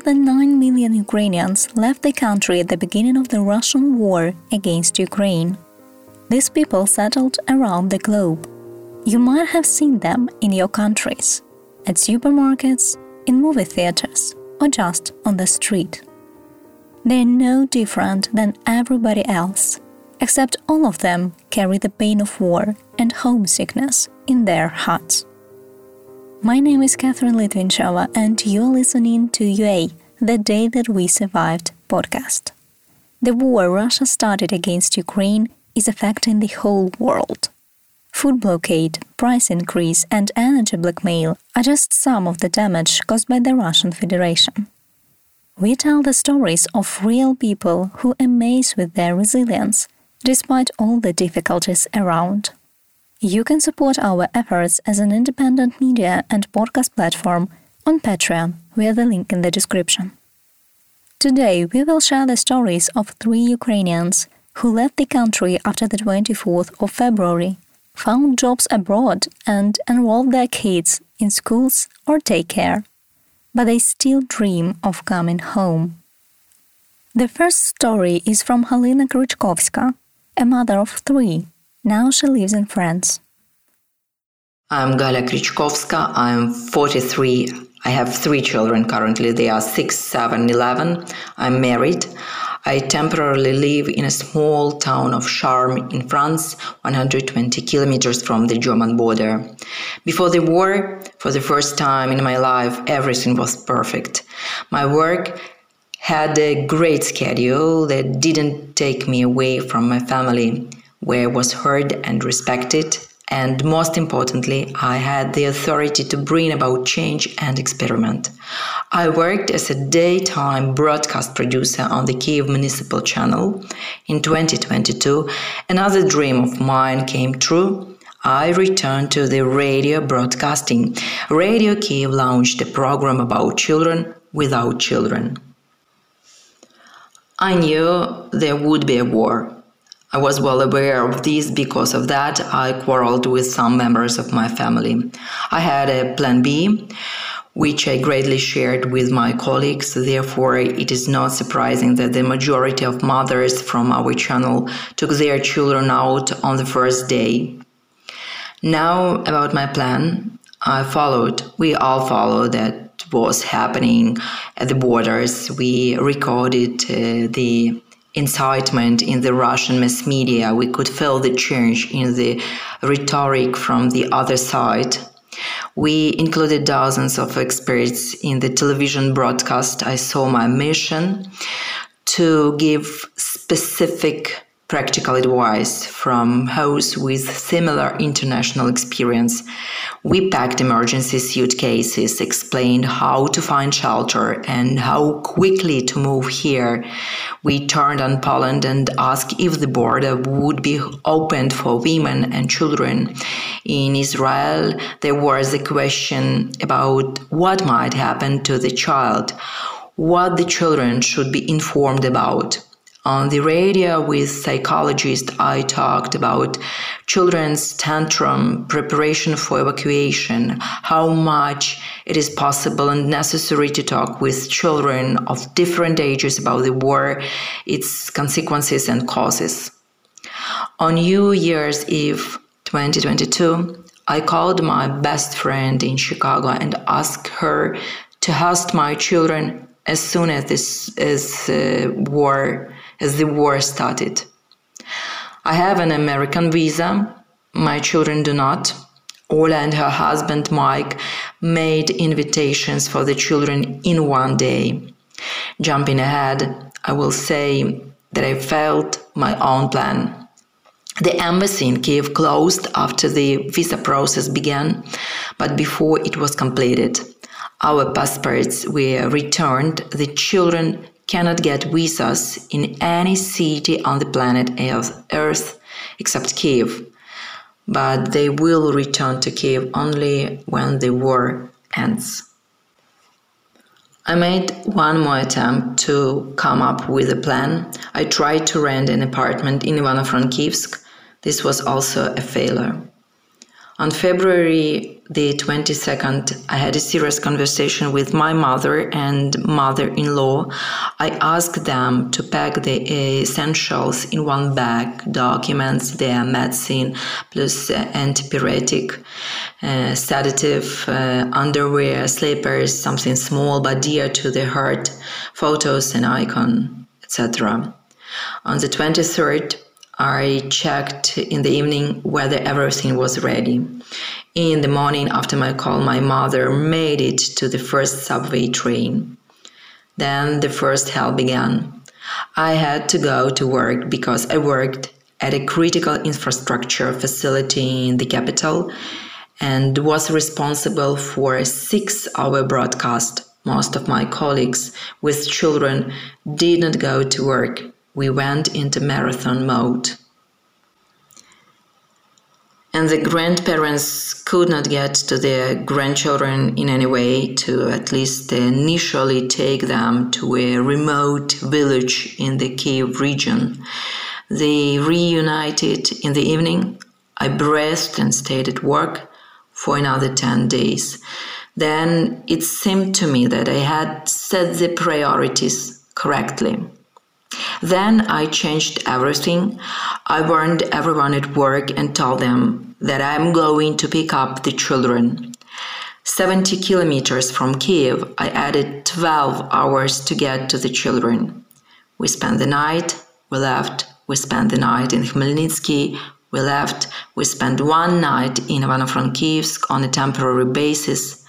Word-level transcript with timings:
more 0.00 0.14
than 0.14 0.24
9 0.24 0.58
million 0.58 0.94
Ukrainians 0.94 1.68
left 1.76 2.00
the 2.02 2.12
country 2.12 2.60
at 2.60 2.68
the 2.68 2.76
beginning 2.84 3.18
of 3.18 3.28
the 3.28 3.42
Russian 3.42 3.98
war 3.98 4.32
against 4.50 4.98
Ukraine. 4.98 5.58
These 6.30 6.48
people 6.48 6.86
settled 6.86 7.36
around 7.48 7.90
the 7.90 7.98
globe. 7.98 8.48
You 9.04 9.18
might 9.18 9.48
have 9.48 9.66
seen 9.66 9.98
them 9.98 10.30
in 10.40 10.52
your 10.52 10.68
countries, 10.68 11.42
at 11.86 11.96
supermarkets, 11.96 12.96
in 13.26 13.42
movie 13.42 13.64
theaters, 13.74 14.34
or 14.60 14.68
just 14.68 15.12
on 15.26 15.36
the 15.36 15.46
street. 15.46 15.94
They're 17.04 17.26
no 17.46 17.66
different 17.66 18.34
than 18.34 18.56
everybody 18.66 19.24
else, 19.28 19.80
except 20.20 20.56
all 20.66 20.86
of 20.86 20.98
them 20.98 21.34
carry 21.50 21.78
the 21.78 21.96
pain 22.02 22.22
of 22.22 22.40
war 22.40 22.74
and 22.98 23.12
homesickness 23.12 24.08
in 24.26 24.46
their 24.46 24.68
hearts. 24.68 25.26
My 26.42 26.58
name 26.58 26.82
is 26.82 26.96
Catherine 26.96 27.34
Litvinchova, 27.34 28.08
and 28.14 28.34
you're 28.46 28.72
listening 28.80 29.28
to 29.36 29.44
UA, 29.44 29.88
the 30.22 30.36
Day 30.36 30.68
That 30.68 30.86
We 30.86 31.06
Survived 31.06 31.72
podcast. 31.88 32.52
The 33.22 33.32
war 33.32 33.70
Russia 33.70 34.04
started 34.04 34.52
against 34.52 34.98
Ukraine 34.98 35.48
is 35.74 35.88
affecting 35.88 36.40
the 36.40 36.54
whole 36.58 36.90
world. 36.98 37.48
Food 38.12 38.38
blockade, 38.40 38.98
price 39.16 39.48
increase, 39.48 40.04
and 40.10 40.30
energy 40.36 40.76
blackmail 40.76 41.38
are 41.56 41.62
just 41.62 41.94
some 41.94 42.28
of 42.28 42.38
the 42.38 42.50
damage 42.50 43.00
caused 43.06 43.28
by 43.28 43.38
the 43.38 43.54
Russian 43.54 43.92
Federation. 43.92 44.66
We 45.58 45.74
tell 45.74 46.02
the 46.02 46.12
stories 46.12 46.66
of 46.74 47.02
real 47.02 47.34
people 47.34 47.90
who 48.00 48.14
amaze 48.20 48.76
with 48.76 48.92
their 48.92 49.16
resilience, 49.16 49.88
despite 50.22 50.68
all 50.78 51.00
the 51.00 51.14
difficulties 51.14 51.88
around. 51.96 52.50
You 53.20 53.42
can 53.42 53.60
support 53.60 53.98
our 53.98 54.28
efforts 54.34 54.80
as 54.86 54.98
an 54.98 55.12
independent 55.12 55.80
media 55.80 56.24
and 56.28 56.52
podcast 56.52 56.94
platform 56.94 57.48
on 57.86 58.00
Patreon 58.00 58.54
via 58.80 58.94
the 58.94 59.04
link 59.04 59.30
in 59.30 59.42
the 59.42 59.50
description. 59.50 60.12
Today, 61.18 61.66
we 61.66 61.84
will 61.84 62.00
share 62.00 62.26
the 62.26 62.42
stories 62.46 62.88
of 62.96 63.14
three 63.22 63.44
Ukrainians 63.58 64.16
who 64.58 64.76
left 64.80 64.96
the 64.96 65.12
country 65.18 65.54
after 65.68 65.86
the 65.86 66.00
24th 66.06 66.70
of 66.82 66.90
February, 67.02 67.52
found 68.06 68.38
jobs 68.44 68.66
abroad, 68.78 69.20
and 69.46 69.72
enrolled 69.92 70.32
their 70.32 70.48
kids 70.48 70.90
in 71.22 71.30
schools 71.30 71.76
or 72.06 72.18
daycare. 72.30 72.80
But 73.54 73.64
they 73.66 73.78
still 73.78 74.22
dream 74.36 74.66
of 74.88 75.04
coming 75.04 75.40
home. 75.56 75.84
The 77.20 77.28
first 77.28 77.60
story 77.74 78.16
is 78.32 78.42
from 78.46 78.60
Halina 78.68 79.06
Krychkovska, 79.12 79.84
a 80.42 80.44
mother 80.46 80.78
of 80.84 80.90
three. 81.08 81.46
Now 81.84 82.10
she 82.16 82.26
lives 82.26 82.54
in 82.60 82.64
France. 82.74 83.20
I'm 84.70 84.92
Galia 84.96 85.24
Krychkovska. 85.28 86.00
I'm 86.14 86.54
43. 86.54 87.69
I 87.84 87.90
have 87.90 88.14
three 88.14 88.42
children 88.42 88.84
currently. 88.86 89.32
They 89.32 89.48
are 89.48 89.60
6, 89.60 89.98
7, 89.98 90.50
11. 90.50 91.04
I'm 91.38 91.60
married. 91.60 92.06
I 92.66 92.78
temporarily 92.78 93.54
live 93.54 93.88
in 93.88 94.04
a 94.04 94.10
small 94.10 94.72
town 94.72 95.14
of 95.14 95.26
Charmes 95.26 95.94
in 95.94 96.06
France, 96.06 96.60
120 96.82 97.62
kilometers 97.62 98.22
from 98.22 98.48
the 98.48 98.58
German 98.58 98.98
border. 98.98 99.48
Before 100.04 100.28
the 100.28 100.40
war, 100.40 101.00
for 101.18 101.30
the 101.30 101.40
first 101.40 101.78
time 101.78 102.12
in 102.12 102.22
my 102.22 102.36
life, 102.36 102.78
everything 102.86 103.34
was 103.36 103.56
perfect. 103.56 104.24
My 104.70 104.84
work 104.84 105.40
had 105.98 106.38
a 106.38 106.66
great 106.66 107.02
schedule 107.02 107.86
that 107.86 108.20
didn't 108.20 108.74
take 108.76 109.08
me 109.08 109.22
away 109.22 109.60
from 109.60 109.88
my 109.88 110.00
family, 110.00 110.68
where 111.00 111.30
I 111.30 111.32
was 111.32 111.52
heard 111.54 111.94
and 112.04 112.22
respected 112.22 112.98
and 113.30 113.64
most 113.64 113.96
importantly, 113.96 114.72
I 114.74 114.96
had 114.96 115.34
the 115.34 115.44
authority 115.44 116.02
to 116.04 116.16
bring 116.16 116.50
about 116.50 116.84
change 116.84 117.32
and 117.38 117.58
experiment. 117.58 118.30
I 118.90 119.08
worked 119.08 119.52
as 119.52 119.70
a 119.70 119.88
daytime 119.88 120.74
broadcast 120.74 121.36
producer 121.36 121.82
on 121.82 122.06
the 122.06 122.14
Kiev 122.14 122.48
Municipal 122.48 123.00
Channel. 123.00 123.64
In 124.08 124.20
2022, 124.20 125.28
another 125.68 126.06
dream 126.06 126.42
of 126.42 126.60
mine 126.60 127.06
came 127.06 127.34
true. 127.34 127.96
I 128.24 128.48
returned 128.50 129.12
to 129.12 129.28
the 129.28 129.42
radio 129.42 130.04
broadcasting. 130.04 130.96
Radio 131.30 131.76
Kiev 131.76 132.10
launched 132.10 132.60
a 132.60 132.66
program 132.66 133.20
about 133.20 133.56
children 133.56 134.12
without 134.32 134.80
children. 134.80 135.36
I 137.38 137.54
knew 137.54 138.28
there 138.32 138.56
would 138.56 138.86
be 138.86 138.98
a 138.98 139.04
war. 139.04 139.59
I 140.12 140.18
was 140.18 140.40
well 140.40 140.60
aware 140.60 141.08
of 141.08 141.22
this 141.22 141.52
because 141.52 141.94
of 141.94 142.08
that 142.08 142.40
I 142.52 142.72
quarreled 142.72 143.26
with 143.26 143.46
some 143.46 143.76
members 143.76 144.18
of 144.18 144.32
my 144.32 144.48
family. 144.48 145.08
I 145.52 145.60
had 145.60 145.88
a 145.88 146.14
plan 146.16 146.42
B, 146.42 146.88
which 147.54 147.86
I 147.86 147.96
greatly 147.98 148.38
shared 148.38 148.90
with 148.90 149.12
my 149.12 149.32
colleagues. 149.32 149.94
Therefore, 149.94 150.58
it 150.58 150.90
is 150.90 151.06
not 151.06 151.28
surprising 151.28 151.94
that 151.94 152.12
the 152.12 152.24
majority 152.24 152.84
of 152.84 153.04
mothers 153.04 153.62
from 153.62 153.92
our 153.92 154.12
channel 154.14 154.68
took 154.96 155.10
their 155.10 155.38
children 155.38 155.90
out 155.90 156.32
on 156.42 156.56
the 156.56 156.66
first 156.66 157.08
day. 157.08 157.56
Now, 158.64 159.22
about 159.22 159.54
my 159.54 159.66
plan, 159.66 160.38
I 160.62 160.82
followed, 160.82 161.42
we 161.56 161.76
all 161.76 162.06
followed 162.08 162.52
that 162.52 163.04
was 163.12 163.42
happening 163.42 164.16
at 164.56 164.68
the 164.68 164.74
borders. 164.74 165.50
We 165.52 165.96
recorded 165.98 166.82
uh, 166.84 167.30
the 167.32 167.80
incitement 168.14 169.02
in 169.02 169.20
the 169.20 169.32
Russian 169.32 169.80
mass 169.80 170.06
media. 170.06 170.54
We 170.54 170.68
could 170.68 170.88
feel 170.88 171.20
the 171.20 171.34
change 171.34 171.92
in 171.92 172.14
the 172.14 172.42
rhetoric 172.82 173.56
from 173.56 173.90
the 173.90 174.10
other 174.12 174.36
side. 174.36 174.96
We 175.76 176.14
included 176.18 176.64
dozens 176.64 177.18
of 177.18 177.38
experts 177.38 178.14
in 178.22 178.40
the 178.40 178.50
television 178.50 179.14
broadcast. 179.14 179.86
I 179.86 179.96
saw 179.96 180.28
my 180.28 180.46
mission 180.46 181.30
to 182.06 182.56
give 182.56 183.06
specific 183.16 184.44
practical 184.70 185.16
advice 185.16 185.84
from 185.84 186.46
hosts 186.46 186.96
with 186.96 187.28
similar 187.36 187.96
international 187.98 188.68
experience. 188.68 189.42
We 190.04 190.30
packed 190.30 190.60
emergency 190.60 191.18
suitcases, 191.18 192.20
explained 192.20 192.84
how 192.84 193.26
to 193.34 193.42
find 193.42 193.74
shelter 193.74 194.40
and 194.46 194.78
how 194.78 195.22
quickly 195.22 195.82
to 195.86 195.98
move 195.98 196.28
here. 196.28 196.84
We 197.42 197.66
turned 197.66 198.00
on 198.00 198.20
Poland 198.20 198.64
and 198.64 198.88
asked 198.96 199.40
if 199.40 199.58
the 199.58 199.66
border 199.66 200.14
would 200.14 200.62
be 200.62 200.80
opened 201.04 201.52
for 201.52 201.80
women 201.80 202.32
and 202.32 202.48
children. 202.48 203.16
In 203.64 203.96
Israel, 203.96 204.78
there 205.00 205.20
was 205.20 205.52
a 205.52 205.64
question 205.74 206.52
about 206.62 207.18
what 207.32 207.66
might 207.66 207.94
happen 207.94 208.44
to 208.44 208.56
the 208.56 208.70
child, 208.70 209.32
what 209.96 210.36
the 210.36 210.44
children 210.44 211.00
should 211.00 211.32
be 211.32 211.50
informed 211.50 212.04
about. 212.04 212.69
On 213.06 213.30
the 213.30 213.40
radio 213.40 213.98
with 213.98 214.28
psychologists, 214.28 215.32
I 215.38 215.62
talked 215.62 216.14
about 216.14 216.58
children's 217.06 217.72
tantrum, 217.72 218.66
preparation 218.66 219.36
for 219.36 219.58
evacuation, 219.58 220.58
how 220.60 221.08
much 221.08 221.80
it 222.04 222.18
is 222.18 222.28
possible 222.28 222.90
and 222.90 223.08
necessary 223.08 223.70
to 223.70 223.82
talk 223.82 224.20
with 224.20 224.50
children 224.50 225.16
of 225.28 225.54
different 225.54 225.98
ages 225.98 226.38
about 226.38 226.64
the 226.64 226.74
war, 226.74 227.22
its 227.64 228.10
consequences 228.10 228.86
and 228.86 229.08
causes. 229.08 229.70
On 230.78 230.96
New 230.96 231.32
Year's 231.32 231.88
Eve 231.88 232.38
2022, 232.66 233.82
I 234.08 234.20
called 234.20 234.62
my 234.62 234.88
best 234.88 235.38
friend 235.38 235.82
in 235.82 235.96
Chicago 235.96 236.48
and 236.48 236.74
asked 236.86 237.28
her 237.28 237.78
to 238.20 238.32
host 238.34 238.74
my 238.74 238.94
children 238.94 239.66
as 239.86 240.00
soon 240.00 240.28
as 240.28 240.44
this 240.44 241.48
uh, 241.48 241.90
war 241.96 242.70
as 243.00 243.16
the 243.16 243.24
war 243.24 243.60
started. 243.60 244.24
I 245.44 245.54
have 245.54 245.80
an 245.80 245.90
American 245.90 246.50
visa. 246.52 247.24
My 247.54 247.78
children 247.78 248.22
do 248.22 248.34
not. 248.34 248.74
Ola 249.30 249.56
and 249.56 249.74
her 249.74 249.88
husband 249.88 250.50
Mike 250.50 250.98
made 251.40 251.90
invitations 251.90 252.88
for 252.88 253.04
the 253.04 253.14
children 253.14 253.80
in 253.84 254.06
one 254.06 254.36
day. 254.36 254.92
Jumping 255.60 256.00
ahead, 256.00 256.72
I 256.84 256.92
will 256.92 257.12
say 257.12 257.80
that 258.12 258.24
I 258.24 258.34
felt 258.38 259.04
my 259.14 259.38
own 259.38 259.68
plan. 259.68 260.28
The 261.02 261.16
embassy 261.16 261.68
in 261.68 261.80
Kiev 261.80 262.12
closed 262.12 262.66
after 262.74 263.08
the 263.08 263.48
visa 263.48 263.78
process 263.78 264.28
began, 264.28 264.84
but 265.38 265.56
before 265.56 266.00
it 266.00 266.16
was 266.16 266.34
completed. 266.34 267.00
Our 267.62 267.92
passports 267.92 268.68
were 268.68 269.08
returned. 269.08 269.78
The 269.92 270.08
children 270.08 270.86
cannot 271.10 271.42
get 271.42 271.64
visas 271.64 272.46
in 272.50 272.76
any 272.80 273.16
city 273.16 273.82
on 273.82 273.98
the 273.98 274.06
planet 274.06 274.48
Earth 275.12 275.60
except 275.98 276.36
Kiev, 276.36 276.86
but 277.66 278.12
they 278.12 278.28
will 278.28 278.72
return 278.72 279.20
to 279.20 279.30
Kiev 279.30 279.70
only 279.74 280.36
when 280.46 280.78
the 280.78 280.90
war 280.90 281.50
ends. 281.76 282.22
I 284.06 284.14
made 284.14 284.52
one 284.64 285.00
more 285.00 285.18
attempt 285.18 285.80
to 285.80 286.32
come 286.36 286.62
up 286.62 286.88
with 286.88 287.10
a 287.10 287.16
plan. 287.16 287.70
I 287.94 288.04
tried 288.04 288.46
to 288.48 288.60
rent 288.60 288.88
an 288.88 289.02
apartment 289.02 289.64
in 289.64 289.76
Ivano-Frankivsk. 289.76 290.82
This 291.22 291.44
was 291.44 291.60
also 291.60 292.14
a 292.14 292.20
failure. 292.20 292.80
On 293.78 293.90
February 293.90 294.99
the 295.10 295.32
22nd, 295.34 296.44
I 296.48 296.56
had 296.56 296.76
a 296.76 296.80
serious 296.80 297.18
conversation 297.18 297.90
with 297.90 298.14
my 298.14 298.32
mother 298.32 298.88
and 298.94 299.36
mother 299.44 299.88
in 299.88 300.14
law. 300.14 300.46
I 301.00 301.08
asked 301.20 301.64
them 301.64 302.12
to 302.12 302.22
pack 302.22 302.62
the 302.62 303.20
essentials 303.20 304.04
in 304.12 304.24
one 304.24 304.54
bag 304.54 305.02
documents, 305.10 305.90
their 305.96 306.24
medicine, 306.24 306.94
plus 307.32 307.70
antipyretic, 307.70 309.04
uh, 309.62 309.96
sedative, 309.96 310.84
uh, 310.86 311.28
underwear, 311.32 312.06
slippers, 312.06 312.78
something 312.78 313.16
small 313.16 313.60
but 313.60 313.82
dear 313.82 314.08
to 314.08 314.30
the 314.30 314.46
heart, 314.46 314.90
photos 315.34 315.92
and 315.96 316.06
icon, 316.06 316.86
etc. 317.02 317.74
On 318.44 318.58
the 318.58 318.68
23rd, 318.68 319.56
I 320.00 320.48
checked 320.48 321.18
in 321.18 321.42
the 321.42 321.50
evening 321.50 322.00
whether 322.04 322.38
everything 322.38 322.96
was 322.96 323.22
ready. 323.22 323.66
In 324.34 324.62
the 324.62 324.68
morning 324.68 325.10
after 325.10 325.36
my 325.36 325.52
call, 325.52 325.80
my 325.80 326.00
mother 326.00 326.48
made 326.48 327.02
it 327.02 327.18
to 327.36 327.50
the 327.50 327.58
first 327.58 328.04
subway 328.04 328.48
train. 328.48 329.18
Then 329.98 330.40
the 330.40 330.48
first 330.48 330.88
hell 330.88 331.12
began. 331.12 331.82
I 332.34 332.54
had 332.54 332.88
to 332.88 332.98
go 332.98 333.28
to 333.28 333.46
work 333.46 333.90
because 333.90 334.24
I 334.30 334.38
worked 334.38 334.90
at 335.20 335.34
a 335.34 335.44
critical 335.44 335.96
infrastructure 335.96 336.94
facility 336.94 337.90
in 337.90 337.98
the 337.98 338.06
capital 338.06 338.72
and 339.38 339.76
was 339.76 340.10
responsible 340.10 340.96
for 340.96 341.36
a 341.36 341.44
six 341.44 342.08
hour 342.16 342.42
broadcast. 342.42 343.28
Most 343.44 343.76
of 343.76 343.86
my 343.86 344.06
colleagues 344.06 344.72
with 345.02 345.28
children 345.28 345.92
did 346.36 346.60
not 346.60 346.78
go 346.78 347.02
to 347.02 347.26
work. 347.26 347.60
We 347.94 348.10
went 348.10 348.54
into 348.54 348.80
marathon 348.80 349.46
mode 349.46 349.90
and 352.72 352.88
the 352.88 353.02
grandparents 353.02 354.14
could 354.14 354.48
not 354.48 354.68
get 354.68 354.94
to 354.94 355.18
their 355.18 355.56
grandchildren 355.56 356.56
in 356.56 356.68
any 356.68 356.86
way 356.86 357.34
to 357.34 357.68
at 357.68 357.90
least 357.90 358.32
initially 358.32 359.26
take 359.26 359.62
them 359.62 360.10
to 360.12 360.36
a 360.36 360.58
remote 360.58 361.32
village 361.42 362.14
in 362.18 362.38
the 362.38 362.54
Kiev 362.54 363.00
region. 363.00 363.64
They 364.28 364.78
reunited 364.78 365.90
in 366.04 366.12
the 366.12 366.22
evening. 366.22 366.80
I 367.16 367.28
breathed 367.28 367.98
and 367.98 368.14
stayed 368.14 368.48
at 368.48 368.62
work 368.62 369.10
for 369.50 369.76
another 369.76 370.14
10 370.14 370.46
days. 370.46 371.02
Then 371.56 372.22
it 372.28 372.44
seemed 372.44 372.94
to 372.96 373.08
me 373.08 373.26
that 373.26 373.48
I 373.48 373.58
had 373.58 374.08
set 374.08 374.56
the 374.58 374.68
priorities 374.68 375.84
correctly. 375.96 376.64
Then 377.62 378.02
I 378.02 378.26
changed 378.26 378.82
everything. 378.86 379.60
I 380.06 380.26
warned 380.26 380.62
everyone 380.72 381.14
at 381.14 381.36
work 381.36 381.70
and 381.78 381.94
told 381.94 382.20
them 382.20 382.74
that 382.80 383.02
I'm 383.02 383.32
going 383.32 383.76
to 383.78 383.88
pick 383.88 384.12
up 384.14 384.42
the 384.42 384.52
children. 384.52 385.32
70 386.04 386.56
kilometers 386.56 387.30
from 387.30 387.54
Kiev, 387.58 388.14
I 388.18 388.30
added 388.30 388.86
12 388.86 389.48
hours 389.52 390.00
to 390.06 390.14
get 390.14 390.48
to 390.50 390.58
the 390.58 390.68
children. 390.68 391.44
We 391.98 392.08
spent 392.08 392.38
the 392.38 392.46
night, 392.46 393.00
we 393.30 393.38
left, 393.38 393.86
we 394.06 394.16
spent 394.16 394.50
the 394.50 394.58
night 394.58 394.92
in 394.92 395.02
Khmelnytsky, 395.02 395.98
we 396.32 396.40
left, 396.40 396.88
we 397.14 397.24
spent 397.24 397.60
one 397.60 398.00
night 398.00 398.38
in 398.50 398.62
Ivano-Frankivsk 398.62 399.70
on 399.70 399.84
a 399.84 399.88
temporary 399.88 400.46
basis. 400.46 401.24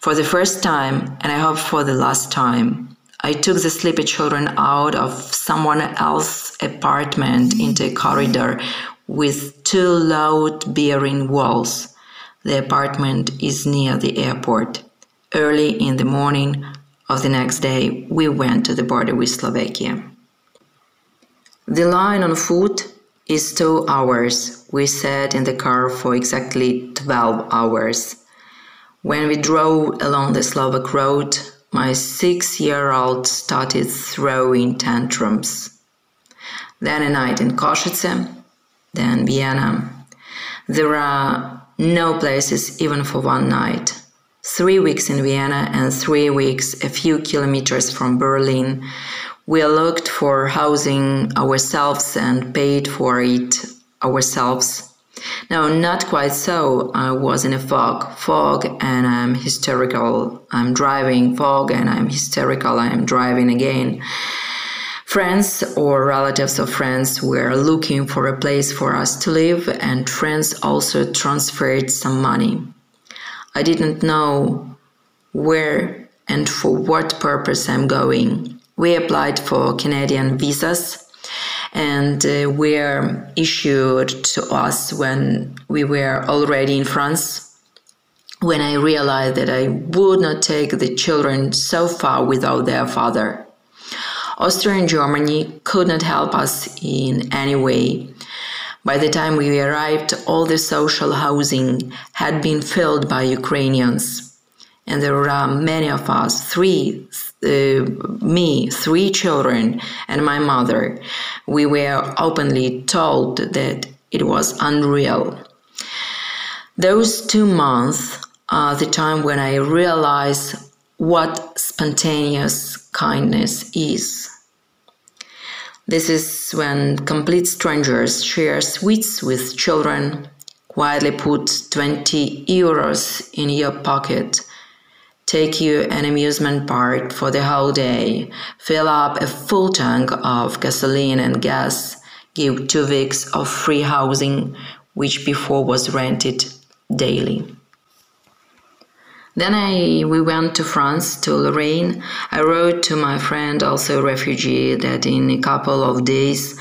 For 0.00 0.14
the 0.14 0.24
first 0.24 0.62
time, 0.62 1.16
and 1.20 1.32
I 1.32 1.38
hope 1.38 1.58
for 1.58 1.84
the 1.84 1.94
last 1.94 2.30
time, 2.30 2.91
I 3.24 3.32
took 3.32 3.62
the 3.62 3.70
sleepy 3.70 4.02
children 4.02 4.48
out 4.58 4.96
of 4.96 5.12
someone 5.12 5.80
else's 5.80 6.56
apartment 6.60 7.60
into 7.60 7.84
a 7.84 7.94
corridor 7.94 8.60
with 9.06 9.62
two 9.62 9.88
load 9.88 10.74
bearing 10.74 11.28
walls. 11.28 11.94
The 12.42 12.58
apartment 12.58 13.30
is 13.40 13.64
near 13.64 13.96
the 13.96 14.18
airport. 14.18 14.82
Early 15.34 15.70
in 15.70 15.98
the 15.98 16.04
morning 16.04 16.64
of 17.08 17.22
the 17.22 17.28
next 17.28 17.60
day, 17.60 18.06
we 18.10 18.28
went 18.28 18.66
to 18.66 18.74
the 18.74 18.82
border 18.82 19.14
with 19.14 19.28
Slovakia. 19.28 20.02
The 21.68 21.84
line 21.84 22.24
on 22.24 22.34
foot 22.34 22.92
is 23.28 23.54
two 23.54 23.86
hours. 23.88 24.66
We 24.72 24.86
sat 24.86 25.34
in 25.36 25.44
the 25.44 25.54
car 25.54 25.88
for 25.88 26.16
exactly 26.16 26.90
12 26.94 27.48
hours. 27.52 28.16
When 29.02 29.28
we 29.28 29.36
drove 29.36 30.02
along 30.02 30.32
the 30.32 30.42
Slovak 30.42 30.92
road, 30.92 31.38
my 31.72 31.94
six 31.94 32.60
year 32.60 32.92
old 32.92 33.26
started 33.26 33.86
throwing 33.86 34.76
tantrums. 34.76 35.78
Then 36.80 37.02
a 37.02 37.08
night 37.08 37.40
in 37.40 37.56
Košice, 37.56 38.28
then 38.92 39.26
Vienna. 39.26 39.90
There 40.68 40.94
are 40.94 41.66
no 41.78 42.18
places 42.18 42.80
even 42.80 43.04
for 43.04 43.20
one 43.20 43.48
night. 43.48 43.98
Three 44.44 44.80
weeks 44.80 45.08
in 45.08 45.22
Vienna 45.22 45.70
and 45.72 45.92
three 45.92 46.28
weeks 46.28 46.84
a 46.84 46.88
few 46.88 47.20
kilometers 47.20 47.92
from 47.92 48.18
Berlin. 48.18 48.84
We 49.46 49.64
looked 49.64 50.08
for 50.08 50.48
housing 50.48 51.32
ourselves 51.36 52.16
and 52.16 52.54
paid 52.54 52.86
for 52.86 53.22
it 53.22 53.56
ourselves. 54.02 54.91
No, 55.50 55.68
not 55.68 56.06
quite 56.06 56.32
so. 56.32 56.90
I 56.94 57.12
was 57.12 57.44
in 57.44 57.52
a 57.52 57.58
fog, 57.58 58.16
fog, 58.16 58.64
and 58.80 59.06
I'm 59.06 59.34
hysterical. 59.34 60.46
I'm 60.50 60.74
driving, 60.74 61.36
fog, 61.36 61.70
and 61.70 61.88
I'm 61.88 62.08
hysterical. 62.08 62.78
I'm 62.78 63.04
driving 63.04 63.50
again. 63.50 64.02
Friends 65.04 65.62
or 65.76 66.06
relatives 66.06 66.58
of 66.58 66.72
friends 66.72 67.22
were 67.22 67.54
looking 67.54 68.06
for 68.06 68.26
a 68.26 68.38
place 68.38 68.72
for 68.72 68.96
us 68.96 69.16
to 69.24 69.30
live, 69.30 69.68
and 69.68 70.08
friends 70.08 70.54
also 70.62 71.12
transferred 71.12 71.90
some 71.90 72.22
money. 72.22 72.66
I 73.54 73.62
didn't 73.62 74.02
know 74.02 74.76
where 75.32 76.08
and 76.28 76.48
for 76.48 76.74
what 76.74 77.20
purpose 77.20 77.68
I'm 77.68 77.86
going. 77.86 78.58
We 78.76 78.96
applied 78.96 79.38
for 79.38 79.76
Canadian 79.76 80.38
visas 80.38 81.02
and 81.72 82.24
uh, 82.26 82.50
were 82.50 83.30
issued 83.36 84.08
to 84.08 84.42
us 84.52 84.92
when 84.92 85.54
we 85.68 85.84
were 85.84 86.24
already 86.24 86.78
in 86.78 86.84
France. 86.84 87.48
When 88.40 88.60
I 88.60 88.74
realized 88.74 89.36
that 89.36 89.48
I 89.48 89.68
would 89.68 90.20
not 90.20 90.42
take 90.42 90.70
the 90.70 90.94
children 90.94 91.52
so 91.52 91.88
far 91.88 92.24
without 92.24 92.66
their 92.66 92.86
father. 92.86 93.46
Austria 94.38 94.80
and 94.80 94.88
Germany 94.88 95.60
could 95.64 95.86
not 95.86 96.02
help 96.02 96.34
us 96.34 96.68
in 96.82 97.32
any 97.32 97.54
way. 97.54 98.12
By 98.84 98.98
the 98.98 99.10
time 99.10 99.36
we 99.36 99.60
arrived, 99.60 100.14
all 100.26 100.44
the 100.44 100.58
social 100.58 101.12
housing 101.12 101.92
had 102.12 102.42
been 102.42 102.60
filled 102.60 103.08
by 103.08 103.22
Ukrainians 103.22 104.32
and 104.86 105.02
there 105.02 105.14
were 105.14 105.46
many 105.46 105.88
of 105.88 106.08
us 106.10 106.52
three 106.52 107.06
uh, 107.44 107.84
me 108.24 108.68
three 108.70 109.10
children 109.10 109.80
and 110.08 110.24
my 110.24 110.38
mother 110.38 111.00
we 111.46 111.66
were 111.66 112.14
openly 112.18 112.82
told 112.82 113.38
that 113.38 113.86
it 114.10 114.26
was 114.26 114.56
unreal. 114.60 115.38
Those 116.76 117.26
two 117.26 117.46
months 117.46 118.18
are 118.48 118.74
the 118.74 118.86
time 118.86 119.22
when 119.22 119.38
i 119.38 119.54
realized 119.56 120.56
what 120.98 121.58
spontaneous 121.58 122.76
kindness 122.92 123.74
is. 123.74 124.28
This 125.86 126.08
is 126.08 126.52
when 126.52 126.98
complete 126.98 127.46
strangers 127.48 128.22
share 128.22 128.60
sweets 128.60 129.22
with 129.22 129.56
children 129.56 130.28
quietly 130.68 131.10
put 131.10 131.50
20 131.70 132.46
euros 132.46 133.28
in 133.34 133.50
your 133.50 133.72
pocket 133.72 134.40
take 135.32 135.62
you 135.62 135.80
an 135.84 136.04
amusement 136.04 136.68
park 136.68 137.10
for 137.10 137.30
the 137.30 137.42
whole 137.42 137.72
day, 137.72 138.30
fill 138.58 138.86
up 138.86 139.16
a 139.22 139.26
full 139.26 139.70
tank 139.70 140.10
of 140.22 140.60
gasoline 140.60 141.18
and 141.18 141.40
gas, 141.40 141.96
give 142.34 142.68
two 142.68 142.86
weeks 142.86 143.26
of 143.32 143.48
free 143.48 143.80
housing, 143.80 144.54
which 144.92 145.24
before 145.24 145.64
was 145.64 145.94
rented 145.94 146.44
daily. 146.94 147.38
Then 149.34 149.54
I, 149.54 150.04
we 150.04 150.20
went 150.20 150.54
to 150.56 150.64
France, 150.64 151.18
to 151.22 151.34
Lorraine. 151.34 152.02
I 152.30 152.42
wrote 152.42 152.82
to 152.82 152.96
my 152.96 153.16
friend, 153.16 153.62
also 153.62 154.00
a 154.00 154.02
refugee, 154.02 154.74
that 154.74 155.06
in 155.06 155.30
a 155.30 155.38
couple 155.40 155.82
of 155.82 156.04
days 156.04 156.60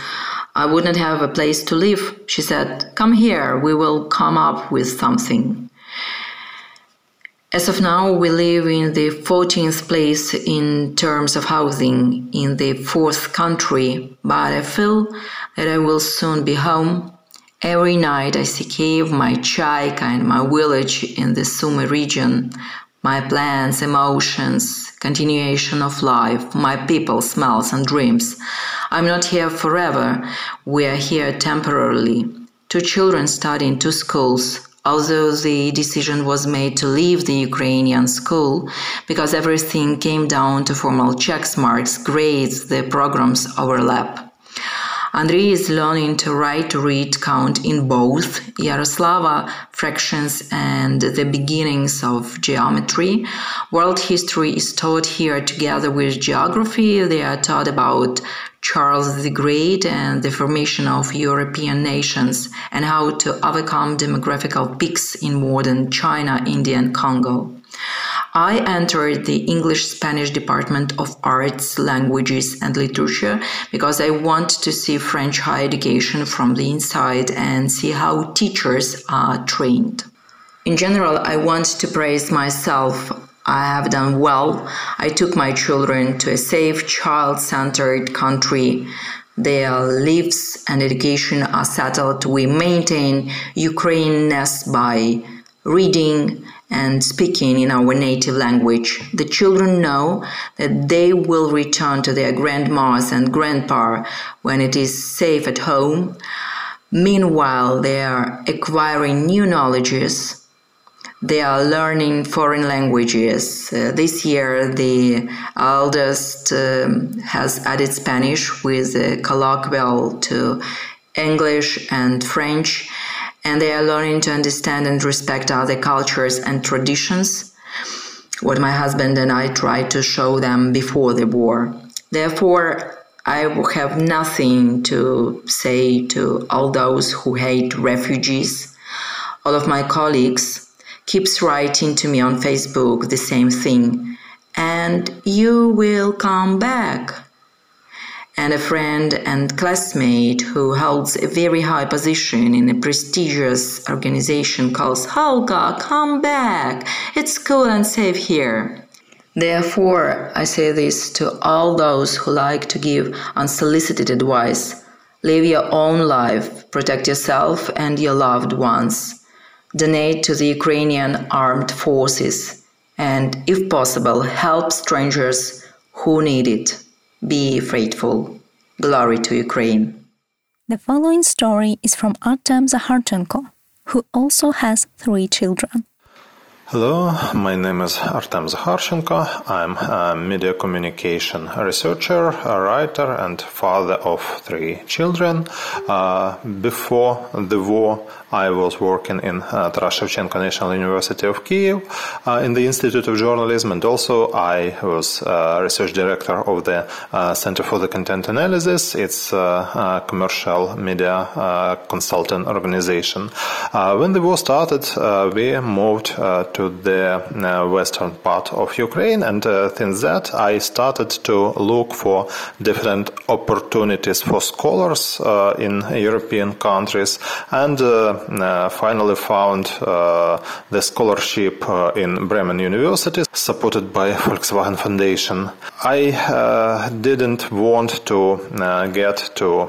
I 0.56 0.66
wouldn't 0.66 0.96
have 0.96 1.22
a 1.22 1.28
place 1.28 1.62
to 1.66 1.76
live. 1.76 2.22
She 2.28 2.42
said, 2.42 2.94
Come 2.96 3.12
here, 3.12 3.60
we 3.60 3.74
will 3.74 4.06
come 4.06 4.38
up 4.38 4.72
with 4.72 4.88
something. 4.88 5.70
As 7.54 7.68
of 7.68 7.82
now, 7.82 8.14
we 8.14 8.30
live 8.30 8.66
in 8.66 8.94
the 8.94 9.10
14th 9.10 9.86
place 9.90 10.34
in 10.34 10.96
terms 10.96 11.36
of 11.36 11.44
housing 11.44 12.30
in 12.34 12.56
the 12.56 12.76
fourth 12.76 13.34
country, 13.34 14.18
but 14.24 14.54
I 14.54 14.62
feel 14.62 15.06
that 15.58 15.68
I 15.68 15.78
will 15.78 16.00
soon 16.00 16.46
be 16.46 16.54
home. 16.54 17.12
Every 17.62 17.98
night 17.98 18.38
I 18.38 18.44
see 18.44 18.64
Kiev, 18.64 19.12
my 19.12 19.34
Chaika, 19.34 20.04
and 20.04 20.26
my 20.26 20.48
village 20.48 21.04
in 21.20 21.34
the 21.34 21.44
Sumy 21.44 21.90
region, 21.90 22.52
my 23.04 23.20
plans, 23.20 23.82
emotions, 23.82 24.90
continuation 25.02 25.82
of 25.82 26.02
life, 26.02 26.56
my 26.56 26.78
people, 26.78 27.22
smells, 27.22 27.74
and 27.74 27.86
dreams. 27.86 28.38
I'm 28.92 29.08
not 29.08 29.26
here 29.26 29.50
forever. 29.50 30.24
We 30.64 30.86
are 30.86 30.96
here 30.96 31.38
temporarily. 31.38 32.34
Two 32.70 32.80
children 32.80 33.28
study 33.28 33.68
in 33.68 33.78
two 33.78 33.92
schools, 33.92 34.66
although 34.86 35.32
the 35.32 35.72
decision 35.72 36.26
was 36.26 36.48
made 36.48 36.76
to 36.78 36.88
leave 36.88 37.26
the 37.26 37.40
Ukrainian 37.50 38.08
school 38.08 38.70
because 39.08 39.34
everything 39.34 40.00
came 40.00 40.28
down 40.28 40.66
to 40.66 40.76
formal 40.76 41.14
checks 41.14 41.58
marks, 41.58 41.98
grades, 41.98 42.68
the 42.68 42.84
programs 42.84 43.48
overlap. 43.58 44.31
Andrei 45.14 45.50
is 45.50 45.70
learning 45.70 46.16
to 46.18 46.34
write, 46.34 46.74
read, 46.74 47.20
count 47.20 47.66
in 47.66 47.88
both 47.90 48.40
Yaroslava 48.56 49.52
fractions 49.72 50.48
and 50.52 51.02
the 51.02 51.26
beginnings 51.26 52.02
of 52.02 52.40
geometry. 52.40 53.26
World 53.72 54.00
history 54.00 54.56
is 54.56 54.74
taught 54.74 55.06
here 55.06 55.42
together 55.42 55.92
with 55.92 56.22
geography. 56.22 57.04
They 57.04 57.24
are 57.24 57.42
taught 57.42 57.68
about 57.68 58.22
Charles 58.62 59.22
the 59.22 59.30
Great 59.30 59.86
and 59.86 60.24
the 60.24 60.32
formation 60.32 60.88
of 60.88 61.14
European 61.14 61.84
nations 61.84 62.48
and 62.72 62.86
how 62.86 63.18
to 63.18 63.46
overcome 63.46 63.98
demographical 63.98 64.80
peaks 64.80 65.16
in 65.16 65.42
modern 65.42 65.92
China, 65.92 66.42
India, 66.48 66.78
and 66.78 66.96
Congo. 66.96 67.54
I 68.34 68.60
entered 68.60 69.26
the 69.26 69.40
English 69.40 69.88
Spanish 69.88 70.30
Department 70.30 70.98
of 70.98 71.18
Arts, 71.22 71.78
Languages 71.78 72.62
and 72.62 72.78
Literature 72.78 73.42
because 73.72 74.00
I 74.00 74.10
want 74.10 74.50
to 74.62 74.72
see 74.72 74.98
French 74.98 75.40
higher 75.40 75.66
education 75.66 76.26
from 76.26 76.56
the 76.56 76.70
inside 76.72 77.30
and 77.32 77.70
see 77.70 77.92
how 77.92 78.32
teachers 78.32 79.04
are 79.10 79.46
trained. 79.46 80.06
In 80.64 80.78
general, 80.78 81.18
I 81.18 81.36
want 81.36 81.66
to 81.66 81.88
praise 81.90 82.32
myself. 82.32 83.12
I 83.46 83.66
have 83.66 83.90
done 83.90 84.20
well. 84.22 84.66
I 84.98 85.10
took 85.10 85.36
my 85.36 85.52
children 85.52 86.18
to 86.20 86.32
a 86.32 86.38
safe, 86.38 86.88
child 86.88 87.42
centered 87.42 88.14
country. 88.14 88.88
Their 89.38 89.78
lives 89.82 90.64
and 90.70 90.82
education 90.82 91.44
are 91.44 91.66
settled. 91.66 92.26
We 92.26 92.46
maintain 92.46 93.30
Ukraineness 93.56 94.64
by 94.64 95.22
reading 95.66 96.46
and 96.72 97.04
speaking 97.04 97.60
in 97.60 97.70
our 97.70 97.94
native 97.94 98.36
language. 98.36 99.00
The 99.14 99.26
children 99.26 99.82
know 99.82 100.26
that 100.58 100.88
they 100.88 101.14
will 101.14 101.52
return 101.52 102.02
to 102.04 102.14
their 102.14 102.32
grandmas 102.32 103.12
and 103.12 103.32
grandpa 103.32 104.06
when 104.42 104.62
it 104.62 104.76
is 104.76 104.92
safe 105.04 105.48
at 105.48 105.60
home. 105.60 106.18
Meanwhile, 106.92 107.82
they 107.82 108.02
are 108.04 108.44
acquiring 108.48 109.26
new 109.26 109.46
knowledges. 109.46 110.48
They 111.22 111.42
are 111.42 111.64
learning 111.64 112.24
foreign 112.24 112.68
languages. 112.68 113.72
Uh, 113.72 113.92
this 113.94 114.26
year, 114.26 114.74
the 114.74 115.30
eldest 115.56 116.52
um, 116.52 117.14
has 117.20 117.64
added 117.66 117.94
Spanish 117.94 118.64
with 118.64 118.96
a 118.96 119.22
colloquial 119.22 120.20
to 120.22 120.62
English 121.16 121.92
and 121.92 122.24
French 122.24 122.90
and 123.44 123.62
they 123.62 123.74
are 123.74 123.84
learning 123.84 124.22
to 124.22 124.32
understand 124.32 124.88
and 124.88 125.04
respect 125.04 125.52
other 125.52 125.80
cultures 125.80 126.40
and 126.40 126.64
traditions, 126.64 127.54
what 128.42 128.60
my 128.60 128.72
husband 128.72 129.18
and 129.18 129.32
I 129.32 129.54
tried 129.54 129.92
to 129.92 130.04
show 130.04 130.40
them 130.40 130.72
before 130.72 131.14
the 131.14 131.28
war. 131.28 131.74
Therefore, 132.12 132.98
I 133.26 133.38
have 133.74 134.02
nothing 134.02 134.84
to 134.84 135.44
say 135.46 136.08
to 136.08 136.46
all 136.50 136.72
those 136.72 137.12
who 137.12 137.36
hate 137.36 137.78
refugees. 137.78 138.76
All 139.46 139.56
of 139.56 139.68
my 139.68 139.84
colleagues 139.84 140.72
keeps 141.06 141.42
writing 141.42 141.96
to 141.96 142.08
me 142.08 142.20
on 142.20 142.42
Facebook 142.42 143.10
the 143.10 143.18
same 143.18 143.50
thing. 143.50 144.18
And 144.56 145.10
you 145.24 145.70
will 145.70 146.14
come 146.14 146.60
back 146.60 147.14
and 148.42 148.54
a 148.54 148.58
friend 148.58 149.14
and 149.32 149.56
classmate 149.56 150.42
who 150.42 150.74
holds 150.74 151.16
a 151.16 151.28
very 151.28 151.62
high 151.62 151.86
position 151.86 152.56
in 152.56 152.68
a 152.70 152.82
prestigious 152.86 153.88
organization 153.88 154.74
calls 154.74 155.06
Holga, 155.06 155.80
come 155.80 156.22
back. 156.22 156.88
It's 157.16 157.38
cool 157.38 157.66
and 157.66 157.86
safe 157.86 158.16
here. 158.16 158.88
Therefore, 159.36 160.32
I 160.34 160.46
say 160.46 160.72
this 160.72 161.14
to 161.18 161.38
all 161.42 161.76
those 161.76 162.18
who 162.18 162.32
like 162.32 162.68
to 162.70 162.80
give 162.80 163.16
unsolicited 163.36 164.10
advice. 164.10 164.84
Live 165.22 165.46
your 165.46 165.72
own 165.72 166.08
life, 166.08 166.72
protect 166.72 167.08
yourself 167.08 167.70
and 167.76 168.00
your 168.00 168.16
loved 168.16 168.54
ones. 168.54 169.24
Donate 169.76 170.24
to 170.24 170.34
the 170.34 170.48
Ukrainian 170.48 171.28
armed 171.30 171.70
forces, 171.70 172.66
and 172.98 173.38
if 173.46 173.70
possible, 173.70 174.22
help 174.24 174.72
strangers 174.72 175.64
who 175.92 176.24
need 176.24 176.48
it. 176.48 176.84
Be 177.26 177.60
faithful. 177.60 178.40
Glory 178.80 179.20
to 179.20 179.36
Ukraine. 179.36 180.06
The 180.68 180.78
following 180.78 181.22
story 181.22 181.78
is 181.84 181.94
from 181.94 182.16
Artem 182.24 182.66
Zakharchenko, 182.66 183.52
who 183.90 184.06
also 184.14 184.52
has 184.52 184.88
three 184.98 185.28
children. 185.28 185.86
Hello, 186.72 187.12
my 187.34 187.58
name 187.58 187.82
is 187.82 187.98
Artem 187.98 188.46
Zakharchenko. 188.48 189.44
I'm 189.46 189.76
a 189.76 190.16
media 190.16 190.54
communication 190.54 191.50
researcher, 191.58 192.30
a 192.30 192.62
writer, 192.62 193.12
and 193.12 193.42
father 193.42 193.96
of 193.96 194.22
three 194.44 194.80
children. 194.88 195.50
Uh, 195.90 196.38
before 196.62 197.30
the 197.34 197.62
war, 197.62 198.08
I 198.32 198.50
was 198.52 198.80
working 198.80 199.20
in 199.20 199.42
uh, 199.42 199.70
Taras 199.72 200.02
National 200.18 200.74
University 200.74 201.28
of 201.28 201.44
Kiev 201.44 201.82
uh, 202.26 202.42
in 202.42 202.54
the 202.54 202.66
Institute 202.66 203.06
of 203.06 203.18
Journalism, 203.18 203.74
and 203.74 203.84
also 203.84 204.32
I 204.32 204.74
was 204.82 205.22
uh, 205.22 205.60
research 205.62 205.92
director 205.92 206.40
of 206.40 206.64
the 206.64 206.90
uh, 207.12 207.34
Center 207.34 207.64
for 207.64 207.80
the 207.80 207.90
Content 207.90 208.30
Analysis. 208.30 208.96
It's 208.96 209.34
a 209.34 210.06
commercial 210.08 210.78
media 210.78 211.14
uh, 211.14 211.76
consultant 211.90 212.48
organization. 212.48 213.30
when 213.74 214.14
the 214.14 214.22
war 214.22 214.38
started, 214.38 214.88
we 215.36 215.60
moved 215.60 216.16
to 216.16 216.61
to 216.62 216.70
the 216.84 217.02
uh, 217.16 217.68
western 217.68 218.12
part 218.24 218.54
of 218.54 218.78
Ukraine, 218.78 219.24
and 219.24 219.46
uh, 219.46 219.74
since 219.76 220.02
that 220.02 220.34
I 220.34 220.60
started 220.60 221.10
to 221.24 221.38
look 221.60 221.94
for 221.94 222.30
different 222.62 223.10
opportunities 223.28 224.22
for 224.22 224.42
scholars 224.42 225.20
uh, 225.20 225.56
in 225.58 225.84
European 226.10 226.54
countries, 226.54 227.20
and 227.52 227.82
uh, 227.82 227.86
uh, 227.88 228.70
finally 228.70 229.16
found 229.16 229.66
uh, 229.82 230.38
the 230.70 230.82
scholarship 230.82 231.66
in 231.96 232.28
Bremen 232.28 232.60
University, 232.60 233.24
supported 233.34 233.92
by 233.94 234.12
Volkswagen 234.26 234.78
Foundation. 234.78 235.50
I 235.84 236.90
didn't 237.02 237.52
want 237.52 238.06
to 238.06 238.40
get 238.94 239.18
to 239.36 239.68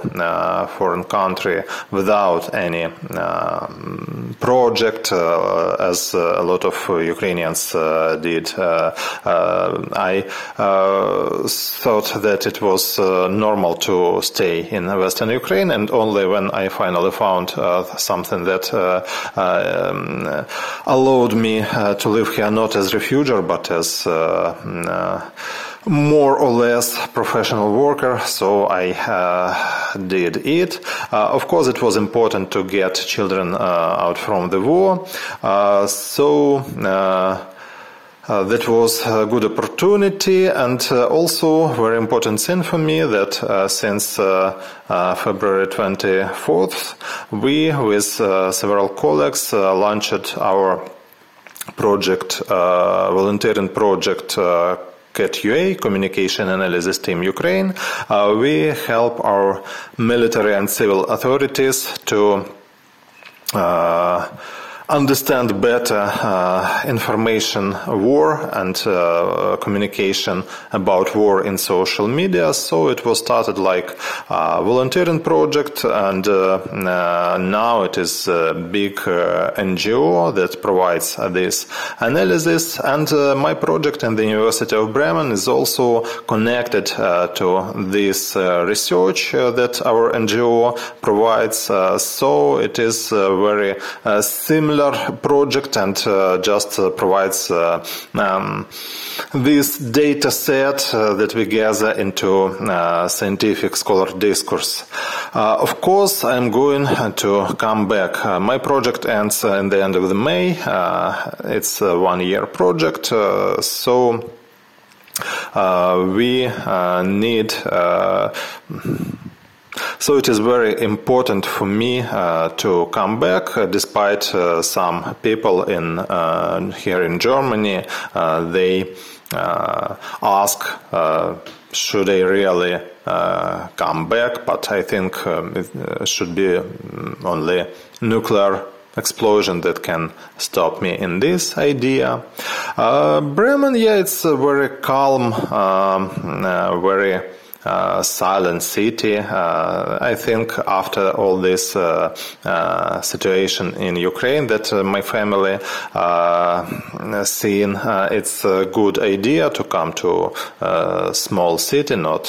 foreign 0.79 1.05
country 1.05 1.63
without 1.91 2.55
any 2.55 2.85
um, 2.85 4.37
project, 4.41 5.13
as 5.13 6.15
a 6.15 6.43
lot 6.43 6.65
of 6.65 6.72
Uh, 6.89 6.99
Ukrainians 6.99 7.75
uh, 7.75 8.17
did. 8.17 8.53
Uh, 8.59 8.95
uh, 9.25 9.85
I 9.93 10.25
uh, 10.59 11.49
thought 11.49 12.23
that 12.23 12.47
it 12.47 12.61
was 12.61 12.99
uh, 12.99 13.29
normal 13.29 13.75
to 13.75 14.21
stay 14.23 14.69
in 14.69 14.87
Western 14.87 15.31
Ukraine, 15.31 15.71
and 15.71 15.91
only 15.91 16.27
when 16.27 16.51
I 16.51 16.69
finally 16.69 17.11
found 17.11 17.51
something 17.99 18.45
that 18.45 18.73
um, 19.37 20.47
allowed 20.87 21.35
me 21.35 21.63
to 21.63 22.09
live 22.09 22.35
here 22.35 22.51
not 22.51 22.77
as 22.77 22.95
refugee 22.95 23.43
but 23.43 23.71
as 23.71 24.05
mm, 24.05 25.23
more 25.87 26.39
or 26.39 26.51
less 26.51 27.07
professional 27.09 27.73
worker, 27.73 28.21
so 28.21 28.67
I 28.67 28.91
uh, 28.93 29.99
did 29.99 30.47
it. 30.47 30.81
Uh, 31.13 31.29
of 31.31 31.49
course, 31.49 31.67
it 31.67 31.83
was 31.83 31.97
important 31.97 32.51
to 32.53 32.65
get 32.65 32.95
children 32.95 33.55
uh, 33.55 33.59
out 33.59 34.19
from 34.19 34.51
the 34.51 34.61
war, 34.61 35.07
uh, 35.43 35.87
so. 35.87 36.59
Uh, 36.59 37.49
uh, 38.29 38.45
that 38.45 38.69
was 38.69 39.05
a 39.05 39.27
good 39.27 39.45
opportunity 39.45 40.47
and 40.47 40.87
uh, 40.93 41.09
also 41.09 41.67
very 41.75 41.97
important 41.99 42.41
thing 42.41 42.63
for 42.63 42.79
me 42.79 43.01
that 43.01 43.43
uh, 43.43 43.67
since 43.67 44.15
February 44.15 45.67
24th 45.67 46.95
we 47.33 47.73
with 47.73 48.05
several 48.55 48.89
colleagues 48.89 49.53
launched 49.53 50.39
our 50.39 50.89
project 51.75 52.41
volunteering 52.47 53.69
project 53.69 54.39
CAT-UA, 55.13 55.77
Communication 55.77 56.49
Analysis 56.49 56.99
Team 56.99 57.23
Ukraine, 57.23 57.75
uh, 58.09 58.35
we 58.39 58.75
help 58.87 59.23
our 59.25 59.63
military 59.99 60.55
and 60.55 60.69
civil 60.69 61.05
authorities 61.07 61.99
to 62.07 62.45
uh, 63.55 64.29
understand 64.89 65.61
better 65.61 66.01
uh, 66.01 66.83
information 66.87 67.75
war 67.87 68.51
and 68.53 68.83
uh, 68.87 69.57
communication 69.61 70.43
about 70.73 71.15
war 71.15 71.45
in 71.45 71.57
social 71.57 72.09
media. 72.09 72.53
So 72.53 72.89
it 72.89 73.05
was 73.05 73.19
started 73.19 73.59
like 73.59 73.91
a 74.29 74.63
volunteering 74.63 75.21
project, 75.21 75.85
and 75.85 76.27
uh, 76.27 76.55
uh 76.55 77.39
now 77.41 77.83
it 77.83 77.97
is 77.99 78.29
a 78.29 78.55
big 78.55 78.99
uh, 79.07 79.53
NGO 79.57 80.35
that 80.35 80.61
provides 80.61 81.17
this 81.31 81.67
analysis. 82.01 82.79
And 82.81 83.11
uh, 83.13 83.35
my 83.35 83.55
project 83.55 84.03
in 84.03 84.17
the 84.17 84.25
University 84.25 84.77
of 84.77 84.93
Bremen 84.93 85.33
is 85.33 85.49
also 85.49 86.03
connected 86.27 86.87
to 86.87 87.73
this 87.77 88.37
research 88.37 89.33
that 89.33 89.83
our 89.85 90.13
NGO 90.13 90.77
provides. 91.01 91.71
so 92.03 92.59
it 92.59 92.79
is 92.79 93.11
very 93.11 93.77
similar 94.21 94.72
similar 94.73 95.17
project 95.17 95.77
and 95.77 96.03
uh, 96.07 96.39
just 96.39 96.79
uh, 96.79 96.91
provides 96.91 97.51
uh, 97.51 97.85
um, 98.15 98.67
this 99.35 99.79
data 99.79 100.31
set 100.31 100.95
uh, 100.95 101.15
that 101.15 101.35
we 101.35 101.45
gather 101.45 101.93
into 101.93 102.45
uh, 102.45 103.09
scientific 103.09 103.77
scholar 103.77 104.19
discourse. 104.19 104.85
Uh, 105.35 105.57
of 105.61 105.81
course, 105.81 106.25
I'm 106.25 106.51
going 106.51 106.87
to 107.17 107.55
come 107.59 107.89
back. 107.89 108.25
my 108.41 108.59
project 108.59 109.07
ends 109.07 109.45
in 109.45 109.69
the 109.69 109.83
end 109.83 109.97
of 109.97 110.09
the 110.09 110.15
May. 110.15 110.57
it's 111.45 111.81
a 111.83 111.99
one-year 111.99 112.47
project, 112.47 113.07
so 113.07 114.31
we 116.17 116.49
need 117.05 117.53
so 119.99 120.17
it 120.17 120.29
is 120.29 120.39
very 120.39 120.81
important 120.83 121.47
for 121.47 121.67
me 121.67 122.01
uh, 122.01 122.51
to 122.51 122.87
come 122.93 123.19
back, 123.21 123.57
uh, 123.57 123.67
despite 123.67 124.35
uh, 124.35 124.63
some 124.63 125.15
people 125.23 125.65
in 125.65 125.99
uh, 125.99 126.71
here 126.73 127.03
in 127.03 127.19
Germany 127.19 127.85
uh, 128.15 128.51
they 128.51 128.95
uh, 129.33 129.97
ask 130.23 130.65
should 131.73 132.11
I 132.11 132.21
really 132.21 132.79
come 133.07 134.09
back, 134.09 134.45
but 134.45 134.71
I 134.71 134.83
think 134.83 135.27
um, 135.27 135.57
it 135.57 136.07
should 136.07 136.35
be 136.35 136.49
mm, 136.49 137.25
only 137.25 137.67
nuclear 138.03 138.63
explosion 138.97 139.63
that 139.63 139.83
can 139.83 140.13
stop 140.37 140.83
me 140.83 140.99
in 140.99 141.21
this 141.21 141.57
idea. 141.57 142.23
Bremen, 142.77 143.75
yeah, 143.75 143.97
it's 143.97 144.23
a 144.27 144.37
very 144.37 144.69
calm, 144.83 145.33
um, 145.33 146.11
very 146.83 147.23
silent 148.03 148.63
city. 148.63 149.19
Uh, 149.19 149.99
I 150.01 150.15
think 150.15 150.53
after 150.67 151.11
all 151.11 151.41
this 151.41 151.77
uh, 151.77 152.15
uh 152.45 153.01
situation 153.01 153.75
in 153.75 153.97
Ukraine 153.97 154.47
that 154.49 154.73
uh, 154.73 154.83
my 154.83 155.03
family 155.03 155.59
uh, 155.95 157.25
seen, 157.25 157.79
it's 158.11 158.45
a 158.45 158.67
good 158.67 158.99
idea 158.99 159.51
to 159.51 159.65
come 159.65 159.93
to 159.93 160.33
a 160.61 161.15
small 161.15 161.59
city, 161.59 161.97
not 161.97 162.25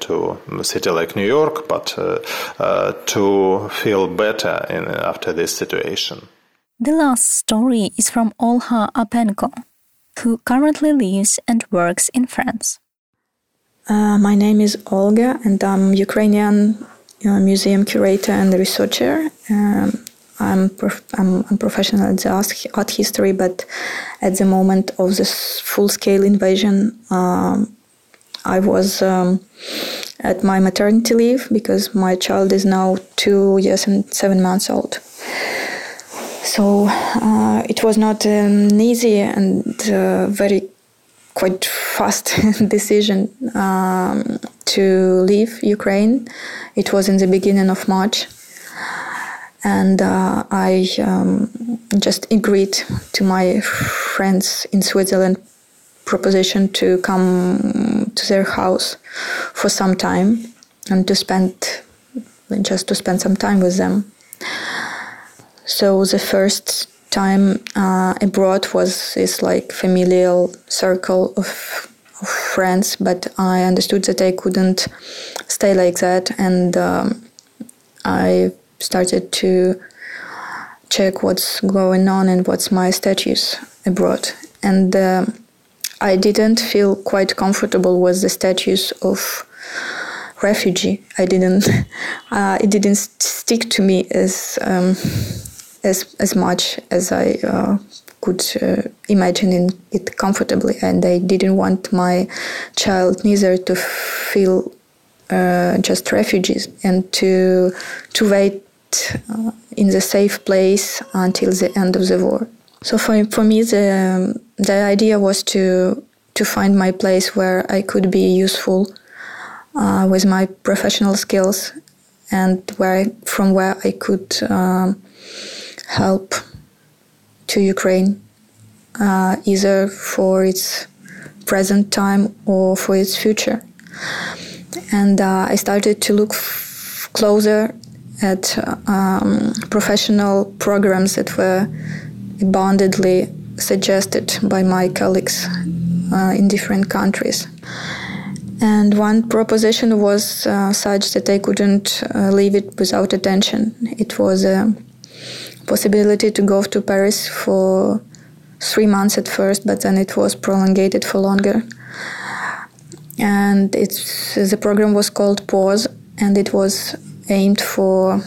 to 0.00 0.38
a 0.60 0.64
city 0.64 0.90
like 0.90 1.16
New 1.16 1.26
York, 1.26 1.68
but 1.68 1.86
to 3.06 3.68
feel 3.70 4.08
better 4.08 4.66
in, 4.70 4.86
after 4.88 5.32
this 5.32 5.56
situation. 5.56 6.28
The 6.78 6.92
last 6.92 7.26
story 7.30 7.90
is 7.98 8.08
from 8.08 8.32
Olha 8.40 8.90
Apenko, 8.92 9.52
who 10.20 10.38
currently 10.38 10.92
lives 10.92 11.38
and 11.46 11.64
works 11.70 12.08
in 12.14 12.26
France. 12.26 12.78
Uh, 13.88 14.18
my 14.18 14.34
name 14.34 14.60
is 14.60 14.78
Olga, 14.90 15.40
and 15.44 15.62
I'm 15.64 15.94
Ukrainian 15.94 16.76
uh, 17.24 17.40
museum 17.40 17.84
curator 17.84 18.32
and 18.32 18.52
researcher. 18.52 19.30
Um, 19.48 20.04
I'm, 20.38 20.70
prof- 20.70 21.02
I'm, 21.18 21.44
I'm, 21.50 21.58
professional 21.58 22.06
at 22.08 22.18
the 22.18 22.70
art 22.74 22.90
history, 22.90 23.32
but 23.32 23.64
at 24.22 24.38
the 24.38 24.44
moment 24.44 24.92
of 24.98 25.16
this 25.16 25.60
full-scale 25.60 26.22
invasion, 26.22 26.98
um, 27.10 27.74
I 28.44 28.60
was 28.60 29.02
um, 29.02 29.40
at 30.20 30.44
my 30.44 30.60
maternity 30.60 31.14
leave 31.14 31.48
because 31.50 31.94
my 31.94 32.16
child 32.16 32.52
is 32.52 32.64
now 32.64 32.96
two 33.16 33.58
years 33.58 33.86
and 33.86 34.12
seven 34.12 34.40
months 34.40 34.70
old. 34.70 34.98
So 36.42 36.86
uh, 36.88 37.62
it 37.68 37.82
was 37.82 37.98
not 37.98 38.24
an 38.24 38.80
easy 38.80 39.18
and 39.18 39.90
uh, 39.90 40.26
very 40.28 40.68
quite 41.34 41.64
fast 41.64 42.34
decision 42.68 43.28
um, 43.54 44.38
to 44.66 45.22
leave 45.22 45.62
Ukraine. 45.62 46.28
It 46.74 46.92
was 46.92 47.08
in 47.08 47.18
the 47.18 47.26
beginning 47.26 47.70
of 47.70 47.88
March. 47.88 48.26
And 49.62 50.00
uh, 50.00 50.44
I 50.50 50.88
um, 51.02 51.50
just 51.98 52.32
agreed 52.32 52.72
to 53.12 53.24
my 53.24 53.60
friends 53.60 54.66
in 54.72 54.80
Switzerland 54.80 55.36
proposition 56.06 56.68
to 56.72 56.98
come 57.02 58.10
to 58.14 58.28
their 58.28 58.44
house 58.44 58.96
for 59.52 59.68
some 59.68 59.94
time 59.96 60.46
and 60.90 61.06
to 61.06 61.14
spend 61.14 61.82
just 62.62 62.88
to 62.88 62.94
spend 62.94 63.20
some 63.20 63.36
time 63.36 63.60
with 63.60 63.76
them. 63.76 64.10
So 65.66 66.04
the 66.04 66.18
first 66.18 66.89
time 67.10 67.62
uh, 67.76 68.14
abroad 68.20 68.72
was 68.72 69.14
this 69.14 69.42
like 69.42 69.72
familial 69.72 70.54
circle 70.68 71.32
of, 71.36 71.88
of, 72.20 72.28
friends, 72.28 72.96
but 72.96 73.26
I 73.38 73.62
understood 73.64 74.04
that 74.04 74.20
I 74.20 74.32
couldn't 74.32 74.86
stay 75.48 75.74
like 75.74 75.98
that, 75.98 76.30
and 76.38 76.76
um, 76.76 77.22
I 78.04 78.52
started 78.78 79.32
to 79.32 79.80
check 80.88 81.22
what's 81.22 81.60
going 81.60 82.08
on 82.08 82.28
and 82.28 82.46
what's 82.46 82.70
my 82.72 82.90
status 82.90 83.56
abroad, 83.86 84.30
and 84.62 84.94
uh, 84.94 85.26
I 86.00 86.16
didn't 86.16 86.60
feel 86.60 86.96
quite 86.96 87.36
comfortable 87.36 88.00
with 88.00 88.22
the 88.22 88.28
status 88.28 88.92
of 89.02 89.46
refugee. 90.42 91.02
I 91.18 91.26
didn't. 91.26 91.68
Uh, 92.32 92.56
it 92.60 92.70
didn't 92.70 92.94
stick 92.94 93.68
to 93.70 93.82
me 93.82 94.06
as. 94.12 94.56
Um, 94.62 94.94
as 95.82 96.14
as 96.18 96.34
much 96.34 96.78
as 96.90 97.12
I 97.12 97.38
uh, 97.44 97.78
could 98.20 98.42
uh, 98.62 98.82
imagine 99.08 99.70
it 99.92 100.16
comfortably, 100.16 100.74
and 100.82 101.04
I 101.04 101.18
didn't 101.18 101.56
want 101.56 101.92
my 101.92 102.28
child 102.76 103.24
neither 103.24 103.56
to 103.56 103.74
feel 103.74 104.72
uh, 105.30 105.78
just 105.78 106.12
refugees 106.12 106.68
and 106.82 107.10
to 107.12 107.72
to 108.14 108.30
wait 108.30 108.62
uh, 109.30 109.52
in 109.76 109.90
the 109.90 110.00
safe 110.00 110.44
place 110.44 111.02
until 111.12 111.50
the 111.50 111.72
end 111.76 111.96
of 111.96 112.06
the 112.08 112.18
war. 112.18 112.46
So 112.82 112.98
for 112.98 113.24
for 113.26 113.44
me, 113.44 113.62
the 113.62 114.34
the 114.56 114.84
idea 114.92 115.18
was 115.18 115.42
to 115.44 116.02
to 116.34 116.44
find 116.44 116.78
my 116.78 116.92
place 116.92 117.36
where 117.36 117.64
I 117.70 117.82
could 117.82 118.10
be 118.10 118.42
useful 118.44 118.86
uh, 119.74 120.06
with 120.10 120.26
my 120.26 120.46
professional 120.62 121.16
skills, 121.16 121.72
and 122.30 122.58
where 122.76 123.06
from 123.24 123.54
where 123.54 123.76
I 123.84 123.92
could. 123.92 124.36
Um, 124.48 125.00
help 125.90 126.34
to 127.48 127.60
Ukraine, 127.60 128.22
uh, 129.00 129.36
either 129.44 129.88
for 129.88 130.44
its 130.44 130.86
present 131.46 131.92
time 131.92 132.34
or 132.46 132.76
for 132.76 132.94
its 132.96 133.16
future. 133.16 133.58
And 134.92 135.20
uh, 135.20 135.46
I 135.48 135.56
started 135.56 136.00
to 136.02 136.12
look 136.12 136.32
f- 136.32 137.08
closer 137.12 137.74
at 138.22 138.44
um, 138.86 139.52
professional 139.70 140.44
programs 140.58 141.14
that 141.16 141.36
were 141.36 141.68
abundantly 142.40 143.28
suggested 143.56 144.38
by 144.42 144.62
my 144.62 144.88
colleagues 144.88 145.48
uh, 146.12 146.32
in 146.38 146.46
different 146.46 146.88
countries. 146.88 147.48
And 148.62 148.96
one 148.96 149.28
proposition 149.28 150.00
was 150.00 150.46
uh, 150.46 150.72
such 150.72 151.14
that 151.14 151.28
I 151.28 151.38
couldn't 151.38 152.02
uh, 152.14 152.30
leave 152.30 152.54
it 152.54 152.78
without 152.78 153.12
attention. 153.12 153.74
It 153.98 154.18
was 154.18 154.44
a 154.44 154.72
possibility 155.72 156.28
to 156.38 156.42
go 156.42 156.58
to 156.74 156.78
Paris 156.82 157.28
for 157.42 158.02
three 158.70 158.88
months 158.96 159.16
at 159.22 159.28
first, 159.28 159.60
but 159.68 159.80
then 159.84 159.96
it 160.04 160.16
was 160.16 160.34
prolongated 160.34 161.02
for 161.04 161.18
longer. 161.30 161.56
And 163.18 163.74
it's 163.82 164.34
the 164.52 164.58
program 164.66 164.92
was 165.00 165.08
called 165.18 165.46
Pause, 165.46 165.86
and 166.18 166.32
it 166.42 166.50
was 166.52 166.96
aimed 167.28 167.60
for 167.74 168.20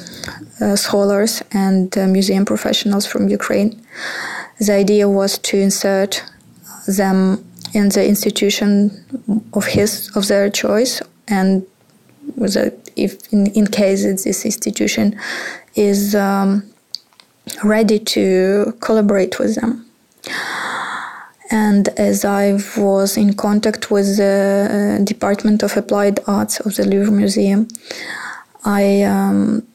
uh, 0.61 0.75
scholars 0.75 1.43
and 1.51 1.87
uh, 1.97 2.07
museum 2.07 2.45
professionals 2.45 3.05
from 3.11 3.23
Ukraine. 3.39 3.71
The 4.67 4.73
idea 4.83 5.05
was 5.21 5.31
to 5.49 5.55
insert 5.67 6.23
them 6.99 7.17
in 7.73 7.89
the 7.89 8.03
institution 8.13 8.69
of 9.57 9.65
his 9.75 9.91
of 10.17 10.23
their 10.31 10.49
choice, 10.63 10.93
and 11.37 11.51
if 13.05 13.11
in, 13.33 13.41
in 13.59 13.65
case 13.81 14.01
this 14.25 14.45
institution 14.51 15.05
is 15.75 15.99
um, 16.15 16.72
ready 17.63 17.99
to 17.99 18.73
collaborate 18.79 19.39
with 19.39 19.55
them. 19.55 19.85
And 21.51 21.89
as 21.99 22.25
I 22.25 22.53
was 22.77 23.17
in 23.17 23.33
contact 23.35 23.91
with 23.91 24.17
the 24.17 24.97
uh, 24.99 25.03
Department 25.03 25.61
of 25.61 25.77
Applied 25.77 26.19
Arts 26.25 26.59
of 26.61 26.75
the 26.75 26.85
Louvre 26.85 27.11
Museum, 27.11 27.67
I 28.65 29.03
um, 29.03 29.67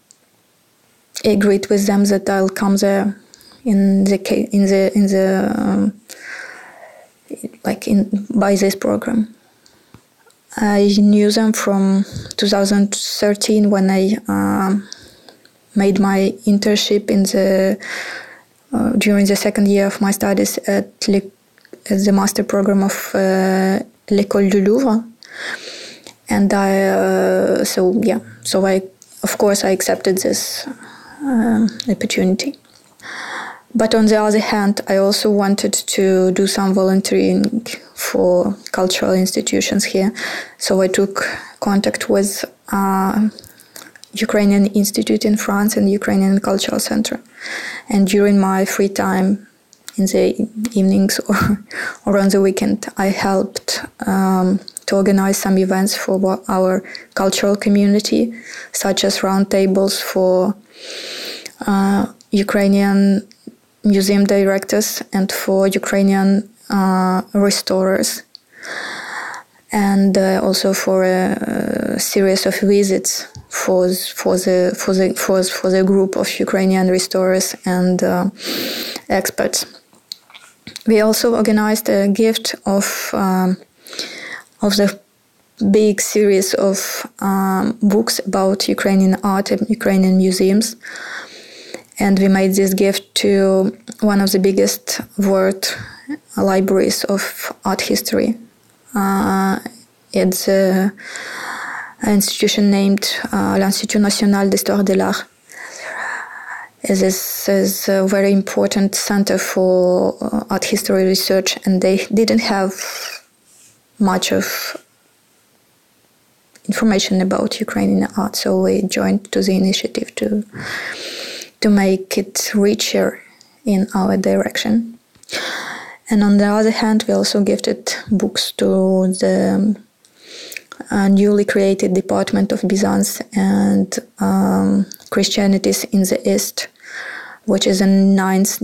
agreed 1.25 1.69
with 1.69 1.87
them 1.87 2.05
that 2.07 2.29
I'll 2.29 2.49
come 2.49 2.77
there 2.79 3.17
in 3.65 4.05
the 4.05 4.19
in 4.51 4.67
the 4.67 4.93
in 4.95 5.07
the 5.07 5.53
um, 5.57 6.01
like 7.65 7.87
in 7.87 8.27
by 8.35 8.57
this 8.57 8.75
program. 8.75 9.35
I 10.57 10.97
knew 10.99 11.31
them 11.31 11.53
from 11.53 12.05
2013 12.37 13.71
when 13.71 13.91
I 13.91 14.17
um, 14.27 14.89
made 15.79 15.99
my 16.01 16.35
internship 16.47 17.11
in 17.11 17.23
the 17.23 17.79
uh, 18.73 18.91
during 18.99 19.27
the 19.27 19.37
second 19.37 19.67
year 19.69 19.87
of 19.87 20.01
my 20.01 20.11
studies 20.11 20.59
at, 20.67 21.09
Le, 21.09 21.23
at 21.91 22.05
the 22.05 22.13
master 22.13 22.45
program 22.45 22.83
of 22.83 23.15
uh, 23.15 23.79
l'école 24.11 24.51
du 24.51 24.61
Louvre, 24.61 25.05
and 26.29 26.53
I 26.53 26.83
uh, 26.83 27.65
so 27.65 27.81
yeah 28.03 28.21
so 28.43 28.67
I 28.67 28.83
of 29.23 29.39
course 29.39 29.65
I 29.65 29.71
accepted 29.71 30.19
this 30.19 30.67
uh, 31.25 31.67
opportunity. 31.89 32.57
But 33.75 33.95
on 33.95 34.07
the 34.07 34.17
other 34.17 34.41
hand, 34.41 34.81
I 34.89 34.97
also 34.97 35.31
wanted 35.31 35.73
to 35.73 36.33
do 36.33 36.47
some 36.47 36.75
volunteering 36.75 37.67
for 37.95 38.57
cultural 38.73 39.13
institutions 39.13 39.85
here. 39.85 40.13
So 40.57 40.81
I 40.81 40.89
took 40.89 41.25
contact 41.61 42.09
with 42.09 42.45
uh, 42.73 43.29
Ukrainian 44.13 44.67
Institute 44.67 45.25
in 45.25 45.37
France 45.37 45.77
and 45.77 45.91
Ukrainian 45.91 46.41
Cultural 46.41 46.81
Center. 46.81 47.21
And 47.89 48.07
during 48.09 48.39
my 48.39 48.65
free 48.65 48.89
time 48.89 49.47
in 49.97 50.07
the 50.07 50.49
evenings 50.73 51.21
or, 51.29 51.65
or 52.07 52.19
on 52.19 52.29
the 52.29 52.41
weekend, 52.41 52.87
I 52.97 53.07
helped 53.07 53.85
um, 54.07 54.61
to 54.87 54.97
organize 54.97 55.37
some 55.37 55.59
events 55.59 55.95
for 55.97 56.41
our 56.49 56.83
cultural 57.15 57.57
community, 57.57 58.33
such 58.73 59.05
as 59.05 59.19
roundtables 59.19 60.01
for 60.01 60.55
uh, 61.67 62.07
Ukrainian 62.31 63.27
museum 63.85 64.25
directors 64.25 65.03
and 65.13 65.31
for 65.31 65.67
Ukrainian 65.67 66.49
uh, 66.71 67.23
restorers, 67.33 68.23
and 69.73 70.17
uh, 70.17 70.41
also 70.43 70.73
for 70.73 71.05
a, 71.05 71.97
a, 71.97 72.01
series 72.01 72.47
of 72.47 72.59
visits 72.61 73.27
for 73.49 73.89
for 74.15 74.37
the 74.37 74.75
for 74.77 74.95
the 74.95 75.15
for, 75.15 75.43
for 75.43 75.71
the 75.71 75.85
group 75.85 76.17
of 76.17 76.41
Ukrainian 76.41 76.89
restorers 76.89 77.55
and 77.65 78.03
uh, 78.03 78.31
experts. 79.09 79.67
We 80.87 81.01
also 81.01 81.35
organized 81.35 81.89
a 81.89 82.09
gift 82.09 82.55
of 82.65 83.11
um, 83.13 83.57
of 84.63 84.77
the 84.77 84.99
big 85.71 86.01
series 86.01 86.55
of 86.55 87.07
um, 87.21 87.77
books 87.83 88.21
about 88.21 88.69
Ukrainian 88.69 89.17
art 89.23 89.51
and 89.51 89.69
Ukrainian 89.69 90.17
museums 90.17 90.77
and 91.99 92.19
we 92.19 92.29
made 92.29 92.55
this 92.55 92.75
gift 92.75 93.15
to 93.17 93.77
one 94.01 94.21
of 94.21 94.31
the 94.31 94.39
biggest 94.39 95.01
world 95.19 95.77
libraries 96.37 97.05
of 97.05 97.53
art 97.65 97.81
history. 97.81 98.37
Uh, 98.99 99.61
it's 100.13 100.49
an 100.49 100.93
institution 102.03 102.69
named 102.69 103.07
uh, 103.33 103.57
l'Institut 103.57 104.01
National 104.01 104.49
d'Histoire 104.49 104.83
de 104.83 104.95
l'Art. 104.97 105.25
This 106.83 107.49
is 107.49 107.89
a 107.89 108.05
very 108.09 108.33
important 108.33 108.97
center 108.97 109.39
for 109.39 110.17
uh, 110.21 110.45
art 110.51 110.65
history 110.65 111.05
research, 111.05 111.59
and 111.65 111.81
they 111.81 112.07
didn't 112.13 112.41
have 112.41 112.73
much 114.01 114.33
of 114.33 114.77
information 116.67 117.21
about 117.21 117.61
Ukrainian 117.61 118.09
art, 118.17 118.35
so 118.35 118.63
we 118.63 118.83
joined 118.83 119.31
to 119.33 119.43
the 119.43 119.55
initiative 119.57 120.13
to 120.17 120.45
to 121.61 121.69
make 121.71 122.19
it 122.19 122.51
richer 122.55 123.21
in 123.65 123.87
our 123.95 124.17
direction. 124.17 124.99
And 126.11 126.23
on 126.23 126.39
the 126.39 126.47
other 126.47 126.71
hand, 126.71 127.05
we 127.07 127.15
also 127.15 127.43
gifted 127.43 127.95
books 128.11 128.53
to 128.53 129.09
the 129.09 129.77
uh, 130.91 131.09
newly 131.09 131.45
created 131.45 131.95
Department 131.95 132.53
of 132.53 132.63
Byzance 132.67 133.21
and 133.37 133.99
um, 134.21 134.87
Christianities 135.11 135.85
in 135.85 136.03
the 136.03 136.21
East, 136.25 136.69
which 137.45 137.67
is 137.67 137.81
a 137.81 137.87
ninth 137.87 138.63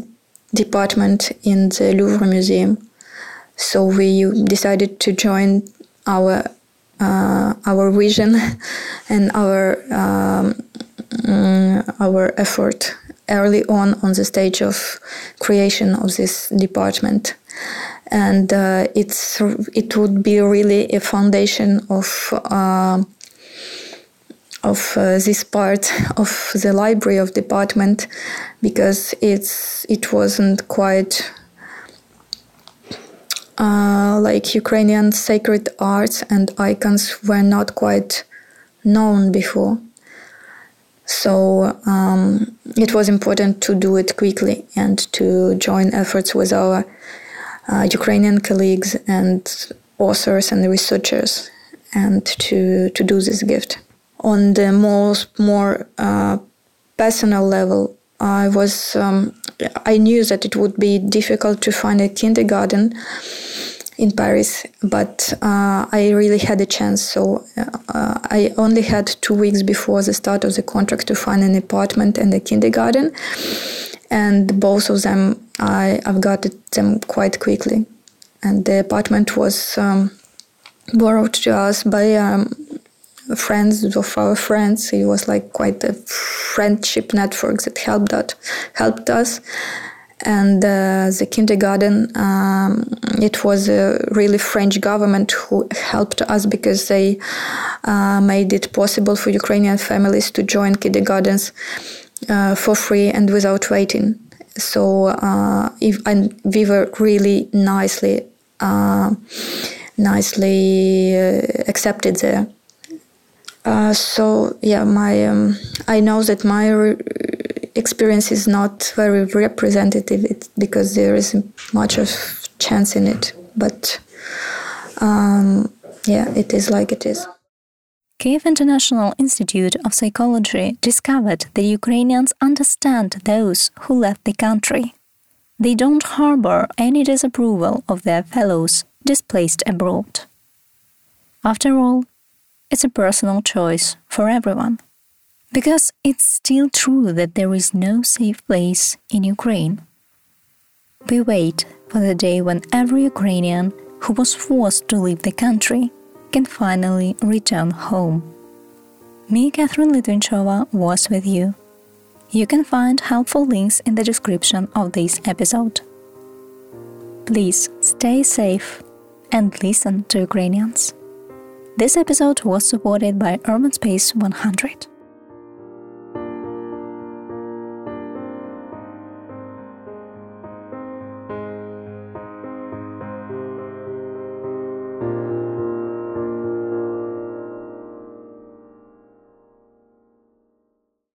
department 0.55 1.33
in 1.43 1.69
the 1.69 1.93
Louvre 1.95 2.27
Museum. 2.27 2.79
So 3.57 3.85
we 3.85 4.25
decided 4.45 5.01
to 5.01 5.13
join 5.13 5.65
our 6.07 6.45
uh, 7.01 7.55
our 7.67 7.91
vision 7.91 8.37
and 9.09 9.31
our 9.35 9.83
um, 9.93 10.63
um, 11.29 11.83
our 12.01 12.33
effort 12.39 12.97
early 13.29 13.65
on 13.67 13.95
on 14.03 14.13
the 14.13 14.25
stage 14.25 14.63
of 14.63 15.01
creation 15.41 15.95
of 15.95 16.17
this 16.17 16.49
department. 16.49 17.35
And 18.11 18.53
uh, 18.53 18.89
it's 18.95 19.41
it 19.73 19.97
would 19.97 20.23
be 20.23 20.41
really 20.41 20.89
a 20.93 21.01
foundation 21.01 21.81
of 21.89 22.33
uh, 22.33 23.03
of 24.63 24.97
uh, 24.97 25.19
this 25.19 25.45
part 25.45 25.93
of 26.17 26.51
the 26.55 26.73
library 26.73 27.19
of 27.19 27.35
department 27.35 28.07
because 28.63 29.15
it's 29.21 29.85
it 29.89 30.13
wasn't 30.13 30.67
quite 30.69 31.31
uh, 33.59 34.19
like 34.21 34.55
Ukrainian 34.55 35.13
sacred 35.13 35.69
arts 35.79 36.23
and 36.31 36.53
icons 36.59 37.23
were 37.23 37.43
not 37.43 37.75
quite 37.75 38.25
known 38.85 39.31
before 39.31 39.79
so 41.07 41.79
um, 41.87 42.57
it 42.77 42.95
was 42.95 43.09
important 43.09 43.63
to 43.63 43.75
do 43.75 43.97
it 43.97 44.17
quickly 44.17 44.65
and 44.75 44.99
to 45.13 45.55
join 45.57 45.93
efforts 45.93 46.35
with 46.35 46.53
our 46.53 46.85
uh, 47.69 47.87
Ukrainian 47.91 48.41
colleagues 48.41 48.97
and 49.07 49.73
authors 49.99 50.53
and 50.53 50.69
researchers 50.71 51.51
and 51.95 52.25
to, 52.27 52.91
to 52.91 53.05
do 53.05 53.21
this 53.21 53.43
gift. 53.43 53.79
On 54.21 54.55
the 54.55 54.73
most 54.73 55.39
more 55.39 55.87
uh, 55.99 56.39
personal 56.97 57.47
level, 57.47 57.97
I 58.21 58.49
was 58.49 58.97
um, 58.97 59.35
I 59.87 59.99
knew 59.99 60.25
that 60.25 60.45
it 60.45 60.57
would 60.57 60.77
be 60.77 60.99
difficult 60.99 61.61
to 61.63 61.73
find 61.73 62.01
a 62.01 62.09
kindergarten 62.09 62.95
in 63.97 64.11
Paris, 64.11 64.67
but 64.83 65.33
uh, 65.43 65.87
I 65.93 66.11
really 66.11 66.39
had 66.39 66.61
a 66.61 66.67
chance. 66.67 67.03
So 67.03 67.45
uh, 67.57 68.19
I 68.25 68.53
only 68.57 68.83
had 68.83 69.07
two 69.21 69.35
weeks 69.35 69.63
before 69.63 70.03
the 70.03 70.15
start 70.15 70.45
of 70.45 70.55
the 70.55 70.63
contract 70.63 71.07
to 71.09 71.15
find 71.15 71.43
an 71.43 71.55
apartment 71.55 72.19
and 72.19 72.35
a 72.35 72.41
kindergarten, 72.41 73.13
and 74.11 74.61
both 74.61 74.91
of 74.91 75.03
them 75.03 75.41
I, 75.59 76.01
I've 76.07 76.21
got 76.21 76.47
them 76.73 77.01
quite 77.01 77.41
quickly. 77.41 77.87
And 78.43 78.65
the 78.65 78.81
apartment 78.81 79.37
was 79.37 79.79
um, 79.79 80.11
borrowed 80.93 81.33
to 81.35 81.55
us 81.55 81.83
by 81.83 82.15
um, 82.17 82.51
friends 83.37 83.85
of 83.97 84.19
our 84.19 84.37
friends. 84.37 84.93
It 84.93 85.07
was 85.07 85.29
like 85.29 85.53
quite 85.53 85.83
a 85.85 85.95
friendship 85.95 87.15
network 87.15 87.63
that 87.63 87.79
helped 87.79 88.11
that 88.11 88.35
helped 88.75 89.09
us 89.09 89.41
and 90.25 90.65
uh, 90.65 91.11
the 91.19 91.27
kindergarten 91.31 92.11
um, 92.17 92.85
it 93.21 93.45
was 93.45 93.69
a 93.69 93.99
really 94.13 94.39
french 94.39 94.81
government 94.81 95.33
who 95.33 95.69
helped 95.73 96.23
us 96.23 96.47
because 96.47 96.89
they 96.89 97.19
uh, 97.85 98.21
made 98.21 98.53
it 98.53 98.73
possible 98.73 99.17
for 99.17 99.31
ukrainian 99.31 99.79
families 99.79 100.31
to 100.31 100.43
join 100.43 100.75
kindergartens 100.75 101.53
uh, 102.29 102.55
for 102.55 102.75
free 102.75 103.09
and 103.09 103.31
without 103.31 103.71
waiting. 103.71 104.19
So 104.57 105.07
uh, 105.09 105.71
if, 105.81 106.01
and 106.07 106.35
we 106.45 106.65
were 106.65 106.91
really 106.99 107.49
nicely 107.53 108.25
uh, 108.61 109.15
nicely 109.99 111.17
uh, 111.17 111.43
accepted 111.69 112.17
there. 112.17 112.47
So 113.93 114.57
yeah 114.63 114.85
my 114.85 115.27
um, 115.27 115.57
i 115.89 116.01
know 116.01 116.23
that 116.23 116.45
my 116.45 116.69
re- 116.71 116.97
experience 117.75 118.31
is 118.31 118.47
not 118.47 118.93
very 118.97 119.25
representative 119.25 120.25
because 120.59 120.95
there 120.95 121.15
isn't 121.15 121.47
much 121.73 121.99
of 121.99 122.09
chance 122.59 122.97
in 122.97 123.07
it. 123.07 123.33
But 123.57 124.01
um, 125.01 125.73
yeah, 126.07 126.29
it 126.35 126.53
is 126.53 126.71
like 126.71 126.93
it 126.93 127.07
is. 127.07 127.27
Kiev 128.19 128.47
International 128.47 129.13
Institute 129.19 129.77
of 129.85 129.93
Psychology 129.93 130.79
discovered 130.81 131.47
that 131.55 131.63
Ukrainians 131.63 132.33
understand 132.41 133.21
those 133.25 133.71
who 133.83 133.99
left 133.99 134.25
the 134.25 134.33
country. 134.33 134.95
They 135.59 135.75
don't 135.75 136.03
harbor 136.03 136.69
any 136.79 137.05
disapproval 137.05 137.85
of 137.89 138.03
their 138.03 138.23
fellows 138.23 138.85
displaced 139.05 139.63
abroad. 139.67 140.21
After 141.45 141.77
all, 141.77 142.05
it's 142.71 142.85
a 142.85 142.89
personal 142.89 143.43
choice 143.43 143.97
for 144.09 144.29
everyone. 144.29 144.79
Because 145.55 145.93
it's 146.03 146.25
still 146.25 146.69
true 146.69 147.13
that 147.13 147.37
there 147.37 147.55
is 147.55 147.73
no 147.73 148.03
safe 148.03 148.45
place 148.45 148.97
in 149.09 149.23
Ukraine. 149.23 149.83
We 151.09 151.21
wait 151.21 151.65
for 151.89 152.01
the 152.01 152.17
day 152.27 152.41
when 152.41 152.63
every 152.73 153.05
Ukrainian 153.05 153.73
who 154.01 154.15
was 154.15 154.35
forced 154.35 154.89
to 154.89 154.97
leave 154.97 155.23
the 155.23 155.31
country 155.31 155.93
can 156.33 156.45
finally 156.45 157.15
return 157.23 157.71
home. 157.71 158.17
Me, 159.31 159.53
Catherine 159.53 159.93
Litvinchova, 159.93 160.67
was 160.73 161.09
with 161.09 161.25
you. 161.25 161.55
You 162.31 162.49
can 162.49 162.65
find 162.65 162.99
helpful 162.99 163.47
links 163.47 163.79
in 163.87 163.95
the 163.95 164.03
description 164.11 164.67
of 164.75 164.91
this 164.91 165.21
episode. 165.25 165.83
Please 167.27 167.71
stay 167.81 168.25
safe 168.25 168.83
and 169.31 169.55
listen 169.63 170.03
to 170.11 170.19
Ukrainians. 170.19 170.95
This 171.77 171.97
episode 171.97 172.43
was 172.43 172.69
supported 172.69 173.21
by 173.21 173.39
Urban 173.47 173.73
Space 173.73 174.17
100. 174.17 174.89